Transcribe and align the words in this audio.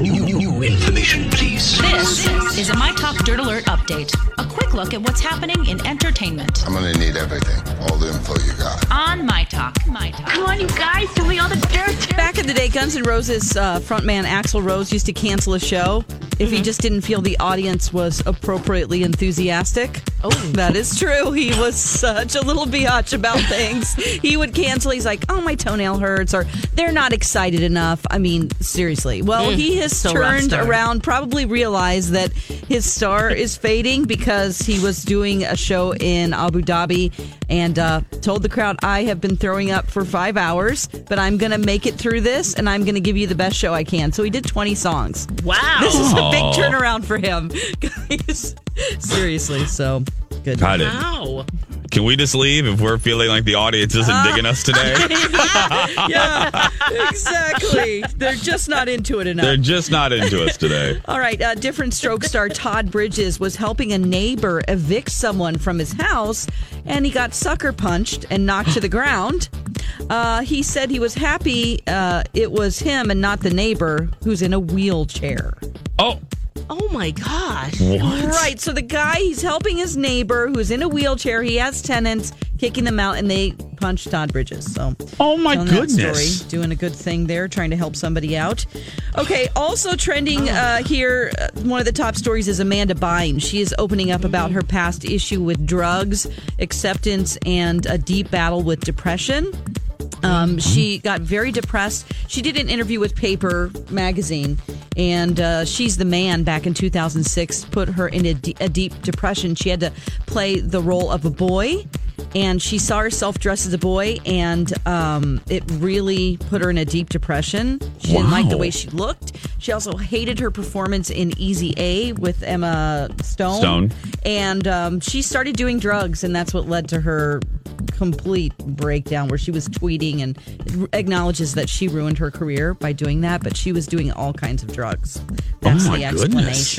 New, 0.00 0.12
new, 0.24 0.38
new 0.38 0.62
information, 0.62 1.30
please. 1.30 1.78
This 1.80 2.58
is 2.58 2.70
a 2.70 2.76
My 2.76 2.92
Talk 2.92 3.16
Dirt 3.24 3.38
Alert 3.38 3.64
update. 3.64 4.12
A 4.38 4.44
quick 4.44 4.74
look 4.74 4.92
at 4.92 5.00
what's 5.00 5.20
happening 5.20 5.66
in 5.66 5.84
entertainment 5.86 6.66
I'm 6.66 6.72
gonna 6.72 6.92
need 6.94 7.16
everything, 7.16 7.60
all 7.82 7.96
the 7.96 8.08
info 8.08 8.34
you 8.44 8.52
got. 8.58 8.84
on 8.90 9.24
My 9.24 9.44
Talk. 9.44 9.76
My 9.86 10.10
Talk. 10.10 10.26
Come 10.26 10.44
on, 10.46 10.60
you 10.60 10.66
guys, 10.68 11.12
tell 11.14 11.26
me 11.26 11.38
all 11.38 11.48
the 11.48 11.56
dirt. 11.72 12.16
Back 12.16 12.38
in 12.38 12.46
the 12.46 12.54
day, 12.54 12.68
Guns 12.68 12.96
N' 12.96 13.04
Roses 13.04 13.56
uh, 13.56 13.78
frontman 13.80 14.24
Axl 14.24 14.64
Rose 14.64 14.92
used 14.92 15.06
to 15.06 15.12
cancel 15.12 15.54
a 15.54 15.60
show 15.60 16.04
if 16.38 16.50
he 16.50 16.62
just 16.62 16.80
didn't 16.80 17.02
feel 17.02 17.20
the 17.20 17.38
audience 17.38 17.92
was 17.92 18.22
appropriately 18.26 19.02
enthusiastic. 19.02 20.00
Oh, 20.22 20.30
that 20.52 20.74
is 20.76 20.98
true. 20.98 21.32
He 21.32 21.50
was 21.58 21.76
such 21.76 22.34
a 22.34 22.40
little 22.40 22.64
biatch 22.66 23.12
about 23.12 23.38
things. 23.48 23.94
he 23.94 24.36
would 24.36 24.54
cancel. 24.54 24.90
He's 24.90 25.04
like, 25.04 25.24
"Oh, 25.28 25.40
my 25.40 25.54
toenail 25.54 25.98
hurts," 25.98 26.32
or 26.34 26.44
"They're 26.74 26.92
not 26.92 27.12
excited 27.12 27.62
enough." 27.62 28.04
I 28.10 28.18
mean, 28.18 28.50
seriously. 28.60 29.20
Well, 29.22 29.50
he 29.50 29.76
has 29.76 30.02
turned 30.02 30.52
around. 30.52 31.02
Probably 31.02 31.44
realized 31.44 32.10
that 32.12 32.32
his 32.32 32.90
star 32.90 33.30
is 33.30 33.56
fading 33.56 34.04
because 34.04 34.58
he 34.60 34.78
was 34.80 35.02
doing 35.04 35.44
a 35.44 35.56
show 35.56 35.94
in 35.94 36.32
Abu 36.32 36.62
Dhabi 36.62 37.12
and 37.50 37.78
uh, 37.78 38.00
told 38.22 38.42
the 38.42 38.48
crowd, 38.48 38.76
"I 38.82 39.04
have 39.04 39.20
been 39.20 39.36
throwing 39.36 39.70
up 39.70 39.90
for 39.90 40.04
five 40.04 40.36
hours, 40.38 40.86
but 40.86 41.18
I'm 41.18 41.36
going 41.36 41.52
to 41.52 41.58
make 41.58 41.84
it 41.86 41.96
through 41.96 42.22
this, 42.22 42.54
and 42.54 42.68
I'm 42.68 42.84
going 42.84 42.94
to 42.94 43.00
give 43.00 43.16
you 43.18 43.26
the 43.26 43.34
best 43.34 43.56
show 43.56 43.74
I 43.74 43.84
can." 43.84 44.10
So 44.12 44.22
he 44.22 44.30
did 44.30 44.46
20 44.46 44.74
songs. 44.74 45.26
Wow. 45.44 45.78
This 45.80 45.94
is 45.94 46.14
a 46.28 46.30
big 46.30 46.42
turnaround 46.54 47.04
for 47.04 47.18
him, 47.18 47.50
guys. 47.80 48.54
Seriously, 48.98 49.66
so 49.66 50.04
good. 50.44 50.58
Got 50.58 50.80
it. 50.80 50.86
Wow. 50.86 51.46
Can 51.94 52.02
we 52.02 52.16
just 52.16 52.34
leave 52.34 52.66
if 52.66 52.80
we're 52.80 52.98
feeling 52.98 53.28
like 53.28 53.44
the 53.44 53.54
audience 53.54 53.94
isn't 53.94 54.24
digging 54.24 54.46
us 54.46 54.64
today? 54.64 54.96
yeah, 56.08 56.68
exactly. 56.90 58.02
They're 58.16 58.34
just 58.34 58.68
not 58.68 58.88
into 58.88 59.20
it 59.20 59.28
enough. 59.28 59.44
They're 59.44 59.56
just 59.56 59.92
not 59.92 60.12
into 60.12 60.44
us 60.44 60.56
today. 60.56 61.00
All 61.06 61.20
right, 61.20 61.40
uh, 61.40 61.54
different 61.54 61.94
stroke 61.94 62.24
star 62.24 62.48
Todd 62.48 62.90
Bridges 62.90 63.38
was 63.38 63.54
helping 63.54 63.92
a 63.92 63.98
neighbor 63.98 64.60
evict 64.66 65.12
someone 65.12 65.56
from 65.56 65.78
his 65.78 65.92
house, 65.92 66.48
and 66.84 67.06
he 67.06 67.12
got 67.12 67.32
sucker 67.32 67.72
punched 67.72 68.26
and 68.28 68.44
knocked 68.44 68.72
to 68.72 68.80
the 68.80 68.88
ground. 68.88 69.48
Uh, 70.10 70.40
he 70.40 70.64
said 70.64 70.90
he 70.90 70.98
was 70.98 71.14
happy 71.14 71.80
uh, 71.86 72.24
it 72.34 72.50
was 72.50 72.80
him 72.80 73.08
and 73.08 73.20
not 73.20 73.38
the 73.38 73.50
neighbor 73.50 74.08
who's 74.24 74.42
in 74.42 74.52
a 74.52 74.58
wheelchair. 74.58 75.54
Oh, 75.98 76.20
Oh 76.70 76.88
my 76.92 77.10
gosh. 77.10 77.78
what? 77.78 78.24
Right, 78.24 78.58
so 78.58 78.72
the 78.72 78.80
guy, 78.80 79.16
he's 79.16 79.42
helping 79.42 79.76
his 79.76 79.98
neighbor 79.98 80.48
who's 80.48 80.70
in 80.70 80.82
a 80.82 80.88
wheelchair. 80.88 81.42
He 81.42 81.56
has 81.56 81.82
tenants, 81.82 82.32
kicking 82.58 82.84
them 82.84 82.98
out, 82.98 83.18
and 83.18 83.30
they 83.30 83.50
punched 83.76 84.10
Todd 84.10 84.32
Bridges. 84.32 84.72
So, 84.72 84.94
Oh 85.20 85.36
my 85.36 85.56
goodness. 85.56 86.38
story, 86.38 86.48
doing 86.48 86.70
a 86.72 86.74
good 86.74 86.94
thing 86.94 87.26
there, 87.26 87.48
trying 87.48 87.68
to 87.70 87.76
help 87.76 87.94
somebody 87.96 88.34
out. 88.36 88.64
Okay, 89.18 89.48
also 89.56 89.94
trending 89.94 90.48
uh, 90.48 90.82
here, 90.84 91.32
uh, 91.38 91.48
one 91.62 91.80
of 91.80 91.86
the 91.86 91.92
top 91.92 92.14
stories 92.16 92.48
is 92.48 92.60
Amanda 92.60 92.94
Bynes. 92.94 93.42
She 93.42 93.60
is 93.60 93.74
opening 93.78 94.10
up 94.10 94.24
about 94.24 94.50
her 94.52 94.62
past 94.62 95.04
issue 95.04 95.42
with 95.42 95.66
drugs, 95.66 96.26
acceptance, 96.60 97.36
and 97.44 97.84
a 97.86 97.98
deep 97.98 98.30
battle 98.30 98.62
with 98.62 98.80
depression. 98.80 99.52
Um, 100.22 100.58
she 100.58 100.98
got 101.00 101.20
very 101.20 101.52
depressed. 101.52 102.06
She 102.28 102.40
did 102.40 102.56
an 102.56 102.70
interview 102.70 102.98
with 103.00 103.14
Paper 103.14 103.70
magazine, 103.90 104.56
and 104.96 105.40
uh, 105.40 105.64
she's 105.64 105.96
the 105.96 106.04
man 106.04 106.44
back 106.44 106.66
in 106.66 106.74
2006 106.74 107.64
put 107.66 107.88
her 107.88 108.08
in 108.08 108.26
a, 108.26 108.34
deep 108.34 109.00
depression. 109.02 109.54
She 109.54 109.68
had 109.68 109.80
to 109.80 109.92
play 110.26 110.60
the 110.60 110.80
role 110.80 111.10
of 111.10 111.24
a 111.24 111.30
boy, 111.30 111.86
and 112.34 112.60
she 112.60 112.78
saw 112.78 113.00
herself 113.00 113.38
dressed 113.38 113.66
as 113.66 113.72
a 113.72 113.78
boy, 113.78 114.18
and 114.24 114.72
um, 114.86 115.40
it 115.48 115.62
really 115.72 116.36
put 116.36 116.62
her 116.62 116.70
in 116.70 116.78
a 116.78 116.84
deep 116.84 117.08
depression. 117.08 117.80
She 117.98 118.12
didn't 118.12 118.30
like 118.30 118.48
the 118.48 118.58
way 118.58 118.70
she 118.70 118.88
looked. 118.90 119.36
She 119.58 119.72
also 119.72 119.96
hated 119.96 120.38
her 120.40 120.50
performance 120.50 121.10
in 121.10 121.32
Easy 121.38 121.74
A 121.76 122.12
with 122.12 122.42
Emma 122.42 123.08
Stone. 123.22 123.60
Stone. 123.60 123.92
And 124.24 124.66
um, 124.68 125.00
she 125.00 125.22
started 125.22 125.56
doing 125.56 125.78
drugs, 125.78 126.24
and 126.24 126.34
that's 126.34 126.52
what 126.54 126.68
led 126.68 126.88
to 126.90 127.00
her 127.00 127.40
complete 127.92 128.56
breakdown 128.58 129.28
where 129.28 129.38
she 129.38 129.50
was 129.50 129.68
tweeting 129.68 130.22
and 130.22 130.88
acknowledges 130.92 131.54
that 131.54 131.68
she 131.68 131.88
ruined 131.88 132.18
her 132.18 132.30
career 132.30 132.74
by 132.74 132.92
doing 132.92 133.20
that, 133.22 133.42
but 133.42 133.56
she 133.56 133.72
was 133.72 133.86
doing 133.86 134.10
all 134.12 134.32
kinds 134.32 134.62
of 134.62 134.72
drugs. 134.72 135.20
That's 135.60 135.86
Oh, 135.86 135.90
my 135.90 135.98
the 135.98 136.16
goodness. 136.18 136.22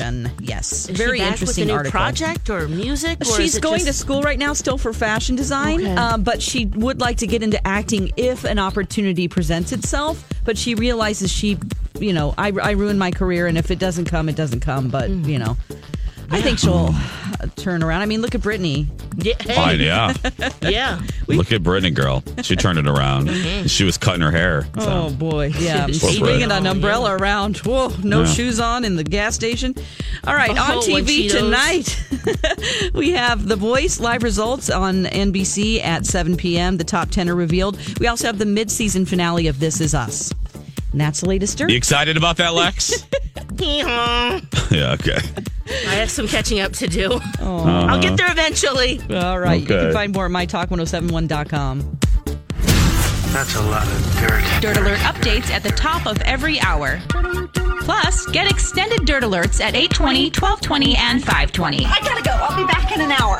explanation. 0.00 0.30
Yes. 0.40 0.88
Is 0.88 0.96
Very 0.96 1.18
she 1.18 1.24
back 1.24 1.32
interesting 1.32 1.62
with 1.64 1.68
a 1.68 1.72
new 1.72 1.76
article. 1.78 1.98
project 2.00 2.50
or 2.50 2.68
music? 2.68 3.18
Or 3.20 3.28
is 3.28 3.36
She's 3.36 3.56
it 3.56 3.62
going 3.62 3.76
just- 3.80 3.86
to 3.86 3.92
school 3.92 4.22
right 4.22 4.38
now 4.38 4.52
still 4.52 4.78
for 4.78 4.92
fashion 4.92 5.36
design, 5.36 5.80
Okay. 5.80 5.94
um, 5.94 6.22
but 6.22 6.40
she 6.42 6.66
would 6.66 7.00
like 7.00 7.18
to 7.18 7.26
get 7.26 7.42
into 7.42 7.64
acting 7.66 8.12
if 8.16 8.44
an 8.44 8.58
opportunity 8.58 9.28
presents 9.28 9.72
itself. 9.72 10.24
But 10.44 10.56
she 10.56 10.74
realizes 10.74 11.32
she, 11.32 11.58
you 11.98 12.12
know, 12.12 12.34
I, 12.38 12.52
I 12.62 12.70
ruined 12.72 12.98
my 12.98 13.10
career, 13.10 13.46
and 13.48 13.58
if 13.58 13.70
it 13.70 13.78
doesn't 13.78 14.04
come, 14.04 14.28
it 14.28 14.36
doesn't 14.36 14.60
come. 14.60 14.88
But, 14.88 15.10
Mm. 15.10 15.26
you 15.28 15.38
know, 15.40 15.56
I 16.30 16.40
think 16.42 16.58
she'll 16.58 16.94
turn 17.56 17.82
around. 17.82 18.02
I 18.02 18.06
mean, 18.06 18.22
look 18.22 18.34
at 18.34 18.40
Britney. 18.40 18.86
Yeah. 19.16 19.34
hey, 19.40 19.54
Fine, 19.54 19.80
yeah. 19.80 20.12
Yeah. 20.62 21.00
Look 21.28 21.50
at 21.52 21.62
Britney 21.62 21.92
girl. 21.92 22.22
She 22.42 22.54
turned 22.54 22.78
it 22.78 22.86
around. 22.86 23.28
She 23.68 23.82
was 23.84 23.96
cutting 23.98 24.20
her 24.22 24.30
hair. 24.30 24.66
Oh, 24.76 24.80
so. 24.84 24.92
Oh 24.92 25.10
boy, 25.10 25.46
yeah, 25.58 25.86
Poor 26.00 26.12
swinging 26.12 26.50
an 26.52 26.66
umbrella 26.66 27.16
around. 27.16 27.56
Whoa, 27.58 27.88
no 28.04 28.20
Yeah. 28.20 28.26
shoes 28.26 28.60
on 28.60 28.84
in 28.84 28.94
the 28.96 29.02
gas 29.04 29.34
station. 29.34 29.74
All 30.26 30.34
right, 30.34 30.50
Oh, 30.52 30.78
on 30.78 30.82
TV 30.82 31.28
tonight, 31.30 32.92
we 32.94 33.10
have 33.12 33.46
The 33.48 33.56
Voice 33.56 33.98
live 34.00 34.22
results 34.22 34.70
on 34.70 35.04
NBC 35.06 35.82
at 35.82 36.06
7 36.06 36.36
p.m. 36.36 36.76
The 36.76 36.84
top 36.84 37.10
ten 37.10 37.28
are 37.28 37.34
revealed. 37.34 37.78
We 37.98 38.06
also 38.06 38.26
have 38.28 38.38
the 38.38 38.46
mid-season 38.46 39.06
finale 39.06 39.46
of 39.48 39.58
This 39.58 39.80
Is 39.80 39.94
Us. 39.94 40.32
And 40.92 41.00
that's 41.00 41.20
the 41.22 41.28
latest 41.28 41.58
dirt. 41.58 41.70
You 41.70 41.76
excited 41.76 42.16
about 42.16 42.36
that, 42.36 42.54
Lex? 42.54 43.04
Yeah, 43.58 44.40
okay. 45.00 45.18
I 45.68 45.94
have 45.96 46.10
some 46.10 46.28
catching 46.28 46.60
up 46.60 46.72
to 46.74 46.86
do. 46.86 47.20
Oh. 47.40 47.64
I'll 47.64 48.00
get 48.00 48.16
there 48.16 48.30
eventually. 48.30 49.00
All 49.10 49.38
right, 49.38 49.60
you 49.60 49.66
can 49.66 49.92
find 49.92 50.12
more 50.12 50.26
at 50.26 50.30
mytalk1071.com. 50.32 51.98
That's 53.32 53.54
a 53.56 53.62
lot 53.62 53.86
of 53.86 54.16
dirt. 54.16 54.44
Dirt 54.62 54.76
Alert 54.78 54.98
updates 55.00 55.50
at 55.50 55.62
the 55.62 55.70
top 55.70 56.06
of 56.06 56.20
every 56.22 56.58
hour. 56.60 57.00
Plus, 57.80 58.26
get 58.26 58.50
extended 58.50 59.04
Dirt 59.04 59.22
Alerts 59.22 59.60
at 59.60 59.74
820, 59.76 60.30
1220, 60.30 60.96
and 60.96 61.20
520. 61.20 61.84
I 61.84 62.00
gotta 62.00 62.22
go. 62.22 62.30
I'll 62.32 62.56
be 62.56 62.64
back 62.66 62.90
in 62.92 63.00
an 63.02 63.12
hour. 63.12 63.34